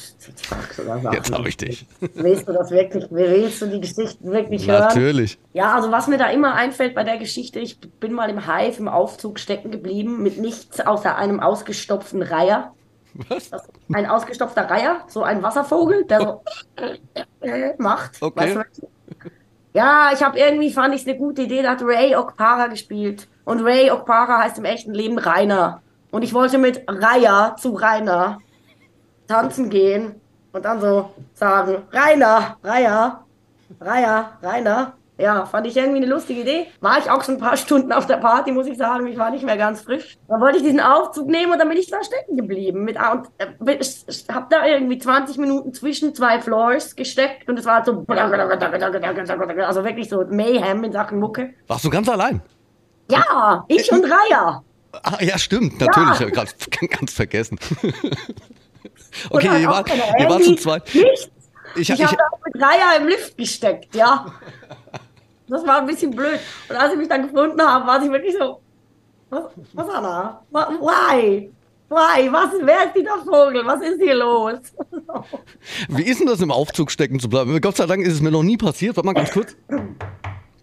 [0.77, 1.15] sogar Sachen.
[1.15, 1.87] Jetzt habe ich dich.
[2.15, 4.81] Willst du das wirklich, willst du die Geschichten wirklich hören?
[4.81, 5.39] Natürlich.
[5.55, 8.81] Ja, also was mir da immer einfällt bei der Geschichte, ich bin mal im Hive
[8.81, 12.73] im Aufzug stecken geblieben mit nichts außer einem ausgestopften Reiher.
[13.29, 13.53] Was?
[13.93, 16.43] Ein ausgestopfter Reiher, so ein Wasservogel, der so
[17.79, 18.21] macht.
[18.21, 18.57] Okay.
[18.57, 18.89] Weißt du?
[19.75, 23.29] Ja, ich habe irgendwie, fand ich es eine gute Idee, da hat Ray Okpara gespielt.
[23.45, 25.83] Und Ray Okpara heißt im echten Leben Rainer.
[26.11, 28.41] Und ich wollte mit Raya zu Rainer
[29.29, 30.21] tanzen gehen
[30.53, 33.25] und dann so sagen, Rainer, Raya,
[33.81, 34.95] Raya, Rainer.
[35.17, 36.67] Ja, fand ich irgendwie eine lustige Idee.
[36.81, 39.07] War ich auch schon ein paar Stunden auf der Party, muss ich sagen.
[39.07, 40.19] Ich war nicht mehr ganz frisch.
[40.29, 42.85] Dann wollte ich diesen Aufzug nehmen und dann bin ich da stecken geblieben.
[42.85, 47.59] Mit, und, äh, ich, ich hab da irgendwie 20 Minuten zwischen zwei Floors gesteckt und
[47.59, 51.55] es war so, also wirklich so Mayhem in Sachen Mucke.
[51.69, 52.43] Warst du ganz allein?
[53.11, 54.63] Ja, ich und Raya.
[55.03, 56.21] Ah, ja, stimmt, natürlich.
[56.21, 56.31] Ja.
[56.31, 56.55] Grad,
[56.99, 57.59] ganz vergessen.
[59.31, 60.83] okay, ihr auch wart, ihr wart zu zweit.
[60.95, 61.31] Nichts.
[61.77, 64.27] Ich, Ich ich, habe da mit Raya im Lift gesteckt, ja.
[65.49, 66.39] Das war ein bisschen blöd.
[66.69, 68.61] Und als ich mich dann gefunden habe, war ich wirklich so,
[69.31, 69.43] was,
[69.75, 70.41] was Anna?
[70.51, 71.51] Why?
[71.91, 72.33] Why?
[72.33, 73.63] Was, wer ist dieser Vogel?
[73.67, 74.59] Was ist hier los?
[75.89, 77.59] Wie ist denn das im Aufzug stecken zu bleiben?
[77.61, 78.97] Gott sei Dank ist es mir noch nie passiert.
[78.97, 79.55] Warte mal ganz kurz.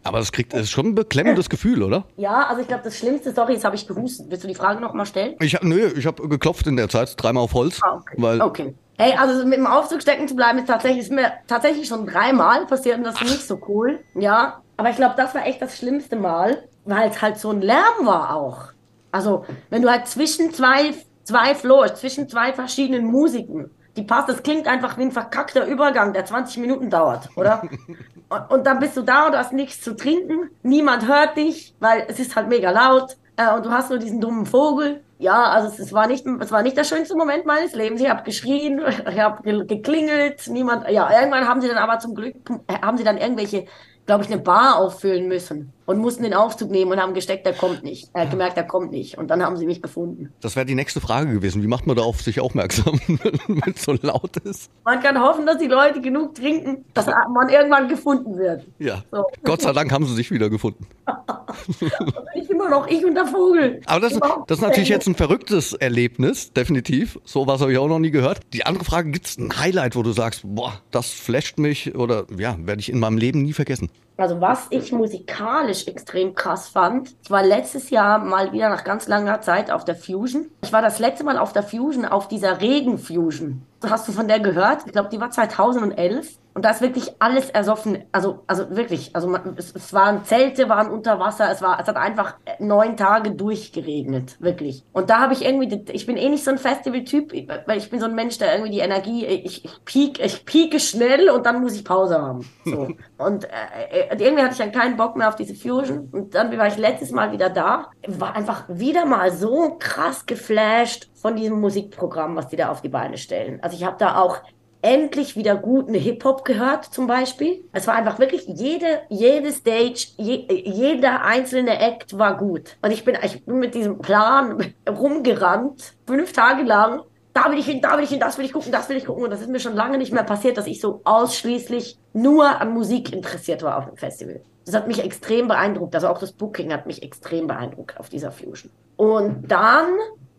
[0.04, 2.06] Aber das kriegt das ist schon ein beklemmendes Gefühl, oder?
[2.18, 4.26] Ja, also ich glaube, das schlimmste, sorry, jetzt habe ich gehustet.
[4.30, 5.36] Willst du die Frage nochmal stellen?
[5.40, 8.16] Ich hab, nö, ich habe geklopft in der Zeit, dreimal auf Holz, Ah, okay.
[8.18, 8.74] weil okay.
[8.98, 12.66] Hey, also mit dem Aufzug stecken zu bleiben, ist tatsächlich, ist mir tatsächlich schon dreimal
[12.66, 14.00] passiert und das ist nicht so cool.
[14.16, 17.62] Ja, aber ich glaube, das war echt das schlimmste Mal, weil es halt so ein
[17.62, 18.72] Lärm war auch.
[19.12, 24.42] Also, wenn du halt zwischen zwei, zwei Floors, zwischen zwei verschiedenen Musiken, die passt, das
[24.42, 27.62] klingt einfach wie ein verkackter Übergang, der 20 Minuten dauert, oder?
[28.30, 31.76] und, und dann bist du da und du hast nichts zu trinken, niemand hört dich,
[31.80, 35.04] weil es ist halt mega laut äh, und du hast nur diesen dummen Vogel.
[35.20, 38.02] Ja, also es, es war nicht, es war nicht der schönste Moment meines Lebens.
[38.02, 40.90] Ich habe geschrien, ich habe ge geklingelt, niemand.
[40.90, 42.34] Ja, irgendwann haben sie dann aber zum Glück
[42.82, 43.66] haben sie dann irgendwelche,
[44.06, 47.54] glaube ich, eine Bar auffüllen müssen und mussten den Aufzug nehmen und haben gesteckt, der
[47.54, 48.10] kommt nicht.
[48.14, 49.18] Er hat gemerkt, der kommt nicht.
[49.18, 50.34] Und dann haben sie mich gefunden.
[50.42, 51.62] das wäre die nächste Frage gewesen.
[51.62, 53.00] Wie macht man da auf sich aufmerksam,
[53.48, 54.72] wenn es so laut ist?
[54.86, 58.66] Man kann hoffen, dass die Leute genug trinken, dass man irgendwann gefunden wird.
[58.80, 59.04] Ja.
[59.12, 59.26] So.
[59.44, 60.88] Gott sei Dank haben sie sich wieder gefunden.
[62.34, 63.82] Ich immer noch ich und der Vogel.
[63.86, 67.20] Aber das, das ist natürlich jetzt ein verrücktes Erlebnis, definitiv.
[67.26, 68.40] So was habe ich auch noch nie gehört.
[68.54, 72.26] Die andere Frage, gibt es ein Highlight, wo du sagst, boah, das flasht mich oder
[72.38, 73.90] ja, werde ich in meinem Leben nie vergessen?
[74.22, 79.08] Also was ich musikalisch extrem krass fand, ich war letztes Jahr mal wieder nach ganz
[79.08, 80.52] langer Zeit auf der Fusion.
[80.62, 83.64] Ich war das letzte Mal auf der Fusion, auf dieser Regen-Fusion.
[83.84, 84.84] Hast du von der gehört?
[84.86, 86.38] Ich glaube, die war 2011.
[86.54, 88.04] Und da ist wirklich alles ersoffen.
[88.12, 89.16] Also, also wirklich.
[89.16, 91.50] Also man, es, es waren Zelte, waren unter Wasser.
[91.50, 94.36] Es war, es hat einfach neun Tage durchgeregnet.
[94.42, 94.84] Wirklich.
[94.92, 97.32] Und da habe ich irgendwie, ich bin eh nicht so ein Festival-Typ,
[97.66, 100.80] weil ich bin so ein Mensch, der irgendwie die Energie, ich, ich peak, ich pieke
[100.80, 102.50] schnell und dann muss ich Pause haben.
[102.66, 102.90] So.
[103.18, 106.10] und äh, äh, irgendwie hatte ich dann keinen Bock mehr auf diese Fusion.
[106.12, 107.92] Und dann war ich letztes Mal wieder da.
[108.08, 112.90] War einfach wieder mal so krass geflasht von diesem Musikprogramm, was die da auf die
[112.90, 113.60] Beine stellen.
[113.62, 114.40] Also ich habe da auch
[114.82, 117.64] endlich wieder guten Hip-Hop gehört, zum Beispiel.
[117.72, 122.78] Es war einfach wirklich jede, jede Stage, je, jeder einzelne Act war gut.
[122.82, 127.02] Und ich bin, ich bin mit diesem Plan rumgerannt, fünf Tage lang.
[127.34, 129.06] Da will ich hin, da will ich hin, das will ich gucken, das will ich
[129.06, 129.24] gucken.
[129.24, 132.74] Und das ist mir schon lange nicht mehr passiert, dass ich so ausschließlich nur an
[132.74, 134.42] Musik interessiert war auf dem Festival.
[134.66, 135.96] Das hat mich extrem beeindruckt.
[135.96, 138.72] Also auch das Booking hat mich extrem beeindruckt auf dieser Fusion.
[138.98, 139.88] Und dann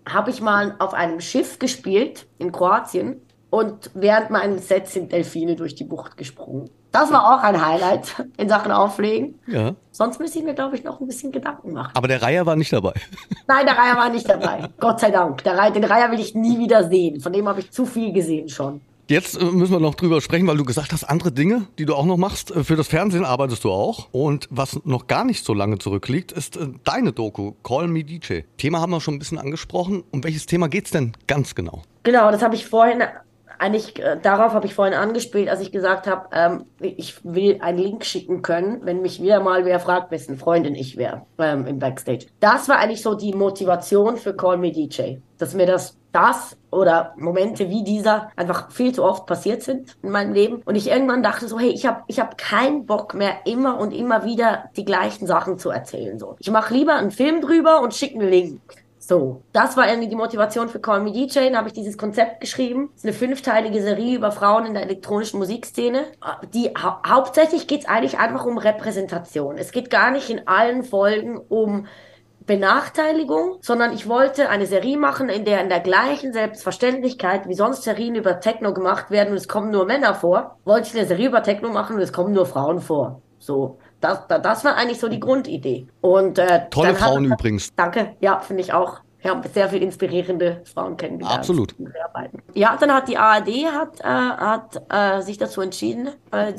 [0.06, 3.22] habe ich mal auf einem Schiff gespielt in Kroatien
[3.52, 6.70] und während meines Sets sind Delfine durch die Bucht gesprungen.
[6.90, 9.38] Das war auch ein Highlight in Sachen Auflegen.
[9.46, 9.74] Ja.
[9.90, 11.92] Sonst müsste ich mir, glaube ich, noch ein bisschen Gedanken machen.
[11.94, 12.94] Aber der Reiher war nicht dabei.
[13.46, 14.70] Nein, der Reiher war nicht dabei.
[14.80, 15.44] Gott sei Dank.
[15.44, 17.20] Der Reiher, den Reiher will ich nie wieder sehen.
[17.20, 18.80] Von dem habe ich zu viel gesehen schon.
[19.08, 21.94] Jetzt äh, müssen wir noch drüber sprechen, weil du gesagt hast, andere Dinge, die du
[21.94, 22.52] auch noch machst.
[22.52, 24.08] Äh, Für das Fernsehen arbeitest du auch.
[24.12, 28.44] Und was noch gar nicht so lange zurückliegt, ist äh, deine Doku, Call Me DJ.
[28.56, 30.04] Thema haben wir schon ein bisschen angesprochen.
[30.10, 31.82] Um welches Thema geht's denn ganz genau?
[32.02, 33.02] Genau, das habe ich vorhin
[33.62, 37.78] eigentlich äh, darauf habe ich vorhin angespielt, als ich gesagt habe, ähm, ich will einen
[37.78, 41.78] Link schicken können, wenn mich wieder mal wer fragt, wessen Freundin ich wäre ähm, im
[41.78, 42.26] Backstage.
[42.40, 47.14] Das war eigentlich so die Motivation für Call Me DJ, dass mir das das oder
[47.16, 50.62] Momente wie dieser einfach viel zu oft passiert sind in meinem Leben.
[50.64, 53.92] Und ich irgendwann dachte so hey ich habe ich habe keinen Bock mehr immer und
[53.92, 56.36] immer wieder die gleichen Sachen zu erzählen so.
[56.38, 58.60] Ich mache lieber einen Film drüber und schicke einen Link
[59.04, 61.50] so, das war irgendwie die Motivation für Call Me DJ.
[61.50, 62.90] Da habe ich dieses Konzept geschrieben.
[62.92, 66.04] Das ist eine fünfteilige Serie über Frauen in der elektronischen Musikszene.
[66.54, 69.58] Die hau hauptsächlich geht es eigentlich einfach um Repräsentation.
[69.58, 71.88] Es geht gar nicht in allen Folgen um
[72.46, 77.82] Benachteiligung, sondern ich wollte eine Serie machen, in der in der gleichen Selbstverständlichkeit, wie sonst
[77.82, 81.26] Serien über Techno gemacht werden und es kommen nur Männer vor, wollte ich eine Serie
[81.26, 83.20] über Techno machen und es kommen nur Frauen vor.
[83.40, 85.86] So, das, das war eigentlich so die Grundidee.
[86.00, 87.74] Und, äh, Tolle Frauen hat, übrigens.
[87.74, 89.00] Danke, ja, finde ich auch.
[89.20, 91.38] Ich habe sehr viele inspirierende Frauen kennengelernt.
[91.38, 91.74] Absolut.
[92.54, 96.52] Ja, dann hat die ARD hat, äh, hat äh, sich dazu entschieden, äh,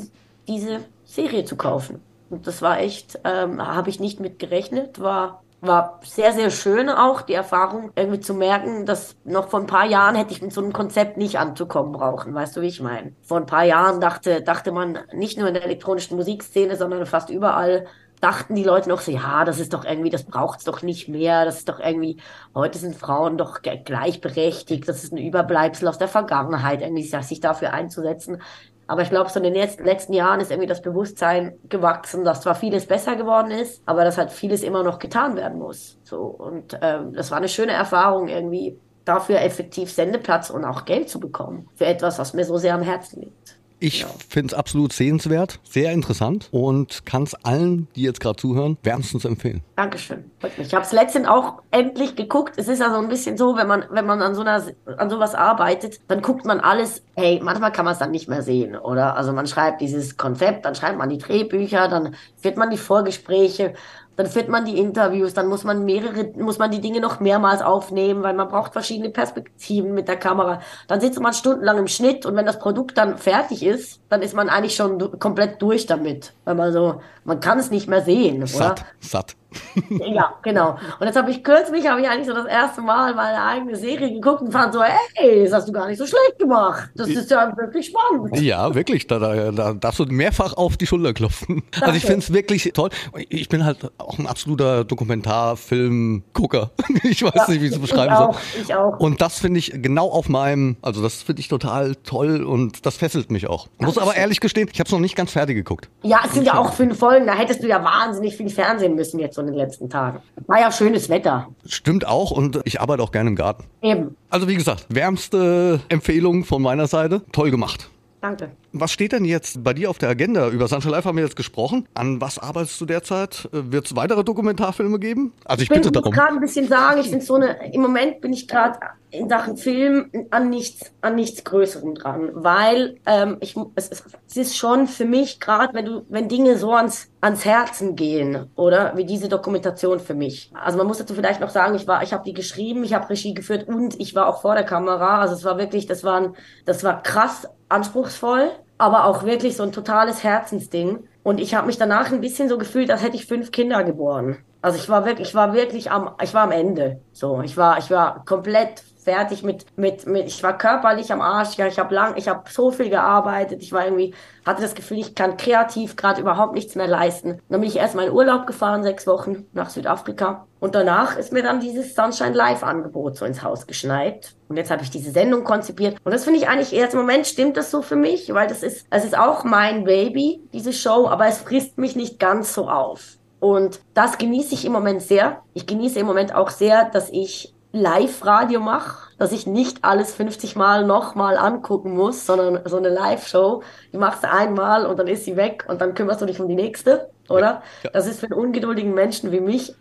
[0.48, 2.02] diese Serie zu kaufen.
[2.30, 6.90] Und das war echt, ähm, habe ich nicht mit gerechnet, war war sehr, sehr schön
[6.90, 10.52] auch, die Erfahrung irgendwie zu merken, dass noch vor ein paar Jahren hätte ich mit
[10.54, 12.34] so einem Konzept nicht anzukommen brauchen.
[12.34, 13.16] Weißt du, wie ich meine?
[13.22, 17.30] Vor ein paar Jahren dachte, dachte man nicht nur in der elektronischen Musikszene, sondern fast
[17.30, 17.88] überall,
[18.24, 21.44] dachten die Leute noch so, ja, das ist doch irgendwie, das braucht's doch nicht mehr,
[21.44, 22.22] das ist doch irgendwie,
[22.56, 27.74] heute sind Frauen doch gleichberechtigt, das ist ein Überbleibsel aus der Vergangenheit, irgendwie sich dafür
[27.74, 28.42] einzusetzen.
[28.88, 32.56] Aber ich glaube, so in den letzten Jahren ist irgendwie das Bewusstsein gewachsen, dass zwar
[32.56, 36.00] vieles besser geworden ist, aber dass halt vieles immer noch getan werden muss.
[36.04, 41.10] So und ähm, das war eine schöne Erfahrung irgendwie dafür effektiv Sendeplatz und auch Geld
[41.10, 43.53] zu bekommen für etwas, was mir so sehr am Herzen liegt.
[43.84, 44.08] Ich ja.
[44.30, 49.26] finde es absolut sehenswert, sehr interessant und kann es allen, die jetzt gerade zuhören, wärmstens
[49.26, 49.62] empfehlen.
[49.76, 50.24] Dankeschön.
[50.58, 52.54] Ich habe es letztens auch endlich geguckt.
[52.56, 54.64] Es ist ja so ein bisschen so, wenn man, wenn man an so einer,
[54.96, 58.42] an sowas arbeitet, dann guckt man alles, hey, manchmal kann man es dann nicht mehr
[58.42, 59.18] sehen, oder?
[59.18, 63.74] Also man schreibt dieses Konzept, dann schreibt man die Drehbücher, dann führt man die Vorgespräche
[64.16, 67.62] dann führt man die Interviews, dann muss man mehrere, muss man die Dinge noch mehrmals
[67.62, 70.62] aufnehmen, weil man braucht verschiedene Perspektiven mit der Kamera.
[70.88, 74.36] Dann sitzt man stundenlang im Schnitt und wenn das Produkt dann fertig ist, dann ist
[74.36, 76.34] man eigentlich schon komplett durch damit.
[76.46, 78.88] Weil man so, man kann es nicht mehr sehen, satt, oder?
[79.00, 79.36] Satt.
[79.90, 80.78] Ja, genau.
[81.00, 84.12] Und jetzt habe ich kürzlich, habe ich eigentlich so das erste Mal meine eigene Serie
[84.12, 86.90] geguckt und fand so, hey, das hast du gar nicht so schlecht gemacht.
[86.96, 88.40] Das ist ja wirklich spannend.
[88.40, 89.08] Ja, wirklich.
[89.08, 91.64] Da, da, da darfst du mehrfach auf die Schulter klopfen.
[91.72, 91.86] Danke.
[91.86, 92.90] Also ich finde es wirklich toll.
[93.30, 96.72] Ich bin halt auch ein absoluter Dokumentarfilm-Gucker.
[97.04, 98.64] Ich weiß ja, nicht, wie ich es beschreiben ich soll.
[98.64, 99.00] Ich auch.
[99.00, 102.96] Und das finde ich genau auf meinem, also das finde ich total toll und das
[102.96, 103.68] fesselt mich auch.
[103.80, 105.90] Ich muss aber ehrlich gestehen, ich habe es noch nicht ganz fertig geguckt.
[106.02, 109.20] Ja, es sind ja auch fünf Folgen, da hättest du ja wahnsinnig viel Fernsehen müssen
[109.20, 110.20] jetzt so in den letzten Tagen.
[110.48, 111.48] War ja schönes Wetter.
[111.66, 113.66] Stimmt auch und ich arbeite auch gerne im Garten.
[113.82, 114.16] Eben.
[114.30, 117.22] Also wie gesagt, wärmste Empfehlung von meiner Seite.
[117.32, 117.90] Toll gemacht.
[118.22, 118.52] Danke.
[118.72, 120.48] Was steht denn jetzt bei dir auf der Agenda?
[120.48, 121.90] Über Sunshine Life haben wir jetzt gesprochen.
[121.94, 123.50] An was arbeitest du derzeit?
[123.52, 125.34] Wird es weitere Dokumentarfilme geben?
[125.44, 126.14] Also ich, ich bitte bin, darum.
[126.14, 128.80] Ich gerade ein bisschen sagen, ich finde so eine, im Moment bin ich gerade
[129.14, 133.92] in Sachen Film an nichts, an nichts Größerem dran, weil ähm, ich, es,
[134.28, 138.50] es ist schon für mich, gerade wenn du, wenn Dinge so ans, ans Herzen gehen,
[138.56, 140.52] oder wie diese Dokumentation für mich.
[140.54, 143.10] Also man muss dazu vielleicht noch sagen, ich war, ich habe die geschrieben, ich habe
[143.10, 145.20] Regie geführt und ich war auch vor der Kamera.
[145.22, 149.64] Also es war wirklich, das war, ein, das war krass anspruchsvoll, aber auch wirklich so
[149.64, 151.08] ein totales Herzensding.
[151.22, 154.38] Und ich habe mich danach ein bisschen so gefühlt, als hätte ich fünf Kinder geboren.
[154.62, 157.02] Also ich war wirklich, ich war wirklich am, ich war am Ende.
[157.12, 161.56] So, ich war, ich war komplett fertig mit, mit, mit, ich war körperlich am Arsch,
[161.58, 164.14] ja, ich habe lang, ich habe so viel gearbeitet, ich war irgendwie,
[164.46, 167.40] hatte das Gefühl, ich kann kreativ gerade überhaupt nichts mehr leisten.
[167.50, 170.46] Dann bin ich erstmal in Urlaub gefahren, sechs Wochen nach Südafrika.
[170.60, 174.34] Und danach ist mir dann dieses Sunshine Live Angebot so ins Haus geschneit.
[174.48, 175.98] Und jetzt habe ich diese Sendung konzipiert.
[176.04, 178.64] Und das finde ich eigentlich, erst im Moment stimmt das so für mich, weil das
[178.64, 182.70] ist, es ist auch mein Baby, diese Show, aber es frisst mich nicht ganz so
[182.70, 183.18] auf.
[183.44, 185.42] Und das genieße ich im Moment sehr.
[185.54, 190.56] Ich genieße im Moment auch sehr, dass ich Live-Radio mache, dass ich nicht alles 50
[190.56, 195.26] Mal nochmal angucken muss, sondern so eine Live-Show, die machst du einmal und dann ist
[195.26, 197.64] sie weg und dann kümmerst du dich um die nächste, oder?
[197.82, 197.90] Ja.
[197.92, 199.76] Das ist für einen ungeduldigen Menschen wie mich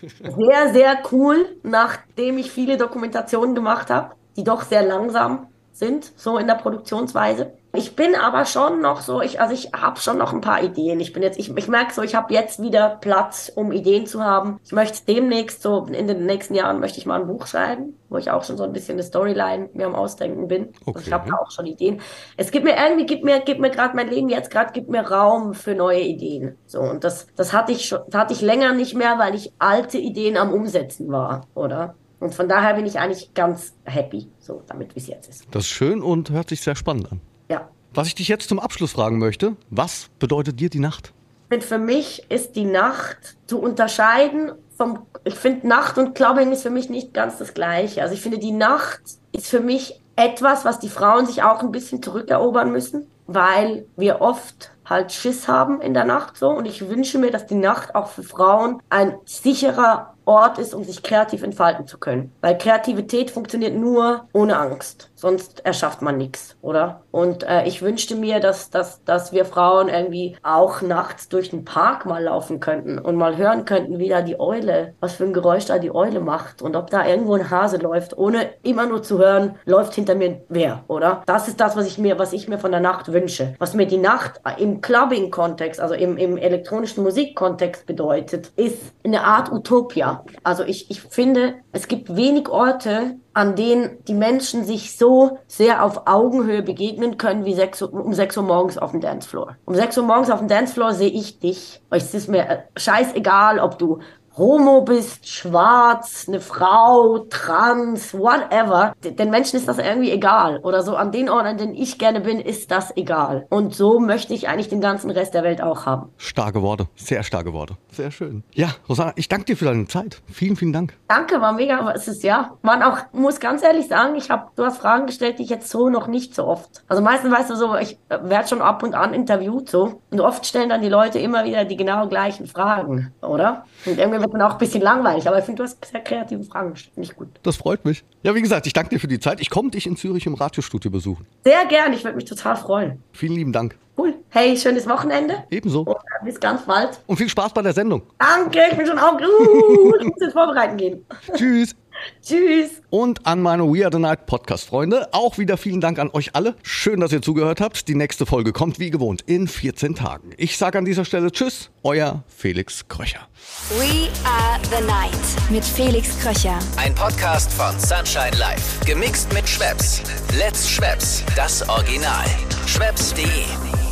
[0.00, 6.38] sehr, sehr cool, nachdem ich viele Dokumentationen gemacht habe, die doch sehr langsam sind, so
[6.38, 7.52] in der Produktionsweise.
[7.76, 11.00] Ich bin aber schon noch so, ich, also ich habe schon noch ein paar Ideen.
[11.00, 14.24] Ich bin jetzt, ich, ich merke so, ich habe jetzt wieder Platz, um Ideen zu
[14.24, 14.58] haben.
[14.64, 18.16] Ich möchte demnächst, so in den nächsten Jahren, möchte ich mal ein Buch schreiben, wo
[18.16, 20.68] ich auch schon so ein bisschen eine Storyline mir am Ausdenken bin.
[20.86, 20.92] Okay.
[20.94, 22.00] Also ich habe da auch schon Ideen.
[22.36, 25.02] Es gibt mir irgendwie, gibt mir, gibt mir gerade mein Leben jetzt gerade, gibt mir
[25.02, 26.56] Raum für neue Ideen.
[26.66, 29.98] So, und das, das hatte ich schon, hatte ich länger nicht mehr, weil ich alte
[29.98, 31.94] Ideen am Umsetzen war, oder?
[32.18, 35.44] Und von daher bin ich eigentlich ganz happy, so damit, wie es jetzt ist.
[35.50, 37.20] Das ist schön und hört sich sehr spannend an.
[37.48, 37.68] Ja.
[37.94, 41.12] Was ich dich jetzt zum Abschluss fragen möchte, was bedeutet dir die Nacht?
[41.60, 46.70] Für mich ist die Nacht zu unterscheiden vom, ich finde Nacht und Clubbing ist für
[46.70, 48.02] mich nicht ganz das gleiche.
[48.02, 49.00] Also ich finde die Nacht
[49.32, 54.20] ist für mich etwas, was die Frauen sich auch ein bisschen zurückerobern müssen, weil wir
[54.20, 57.94] oft halt Schiss haben in der Nacht so und ich wünsche mir, dass die Nacht
[57.94, 62.32] auch für Frauen ein sicherer Ort ist, um sich kreativ entfalten zu können.
[62.40, 65.10] Weil Kreativität funktioniert nur ohne Angst.
[65.14, 67.02] Sonst erschafft man nichts, oder?
[67.10, 71.64] Und äh, ich wünschte mir, dass, dass, dass wir Frauen irgendwie auch nachts durch den
[71.64, 75.32] Park mal laufen könnten und mal hören könnten, wie da die Eule, was für ein
[75.32, 79.02] Geräusch da die Eule macht und ob da irgendwo ein Hase läuft, ohne immer nur
[79.02, 81.22] zu hören, läuft hinter mir wer, oder?
[81.26, 83.54] Das ist das, was ich mir, was ich mir von der Nacht wünsche.
[83.58, 89.52] Was mir die Nacht im Clubbing-Kontext, also im, im elektronischen Musikkontext bedeutet, ist eine Art
[89.52, 90.15] Utopia.
[90.42, 95.84] Also ich, ich finde, es gibt wenig Orte, an denen die Menschen sich so sehr
[95.84, 99.56] auf Augenhöhe begegnen können wie sechs, um 6 Uhr morgens auf dem Dancefloor.
[99.66, 101.82] Um 6 Uhr morgens auf dem Dancefloor sehe ich dich.
[101.90, 103.98] Es ist mir äh, scheißegal, ob du
[104.36, 108.92] homo bist, schwarz, eine Frau, trans, whatever.
[109.02, 110.60] Den Menschen ist das irgendwie egal.
[110.62, 113.46] Oder so an den Orten, an denen ich gerne bin, ist das egal.
[113.48, 116.10] Und so möchte ich eigentlich den ganzen Rest der Welt auch haben.
[116.18, 117.76] Starke Worte, sehr starke Worte.
[117.90, 118.42] Sehr schön.
[118.54, 120.20] Ja, Rosanna, ich danke dir für deine Zeit.
[120.30, 120.94] Vielen, vielen Dank.
[121.08, 121.78] Danke, war mega.
[121.78, 125.06] Aber es ist ja, man auch, muss ganz ehrlich sagen, ich habe, du hast Fragen
[125.06, 126.82] gestellt, die ich jetzt so noch nicht so oft.
[126.88, 130.02] Also meistens weißt du so, ich werde schon ab und an interviewt so.
[130.10, 133.64] Und oft stellen dann die Leute immer wieder die genau gleichen Fragen, oder?
[133.86, 136.42] Und irgendwie wird man auch ein bisschen langweilig, aber ich finde, du hast sehr kreative
[136.44, 136.94] Fragen gestellt.
[136.94, 137.28] Finde ich gut.
[137.42, 138.04] Das freut mich.
[138.22, 139.40] Ja, wie gesagt, ich danke dir für die Zeit.
[139.40, 141.26] Ich komme dich in Zürich im Radiostudio besuchen.
[141.44, 143.02] Sehr gern, ich würde mich total freuen.
[143.12, 143.76] Vielen lieben Dank.
[143.96, 144.14] Cool.
[144.30, 145.44] Hey, schönes Wochenende.
[145.50, 145.82] Ebenso.
[145.82, 147.00] Und bis ganz bald.
[147.06, 148.02] Und viel Spaß bei der Sendung.
[148.18, 149.14] Danke, ich bin schon auch.
[149.14, 151.06] Uh, ich muss jetzt vorbereiten gehen.
[151.34, 151.74] Tschüss.
[152.22, 152.82] Tschüss.
[152.90, 156.56] Und an meine We Are the Night Podcast-Freunde auch wieder vielen Dank an euch alle.
[156.62, 157.88] Schön, dass ihr zugehört habt.
[157.88, 160.30] Die nächste Folge kommt wie gewohnt in 14 Tagen.
[160.36, 163.28] Ich sage an dieser Stelle Tschüss, euer Felix Kröcher.
[163.78, 166.58] We Are the Night mit Felix Kröcher.
[166.76, 168.84] Ein Podcast von Sunshine Life.
[168.84, 170.02] Gemixt mit Schwepps.
[170.38, 171.22] Let's Schwepps.
[171.36, 172.24] Das Original.
[172.66, 173.85] Schwepps.de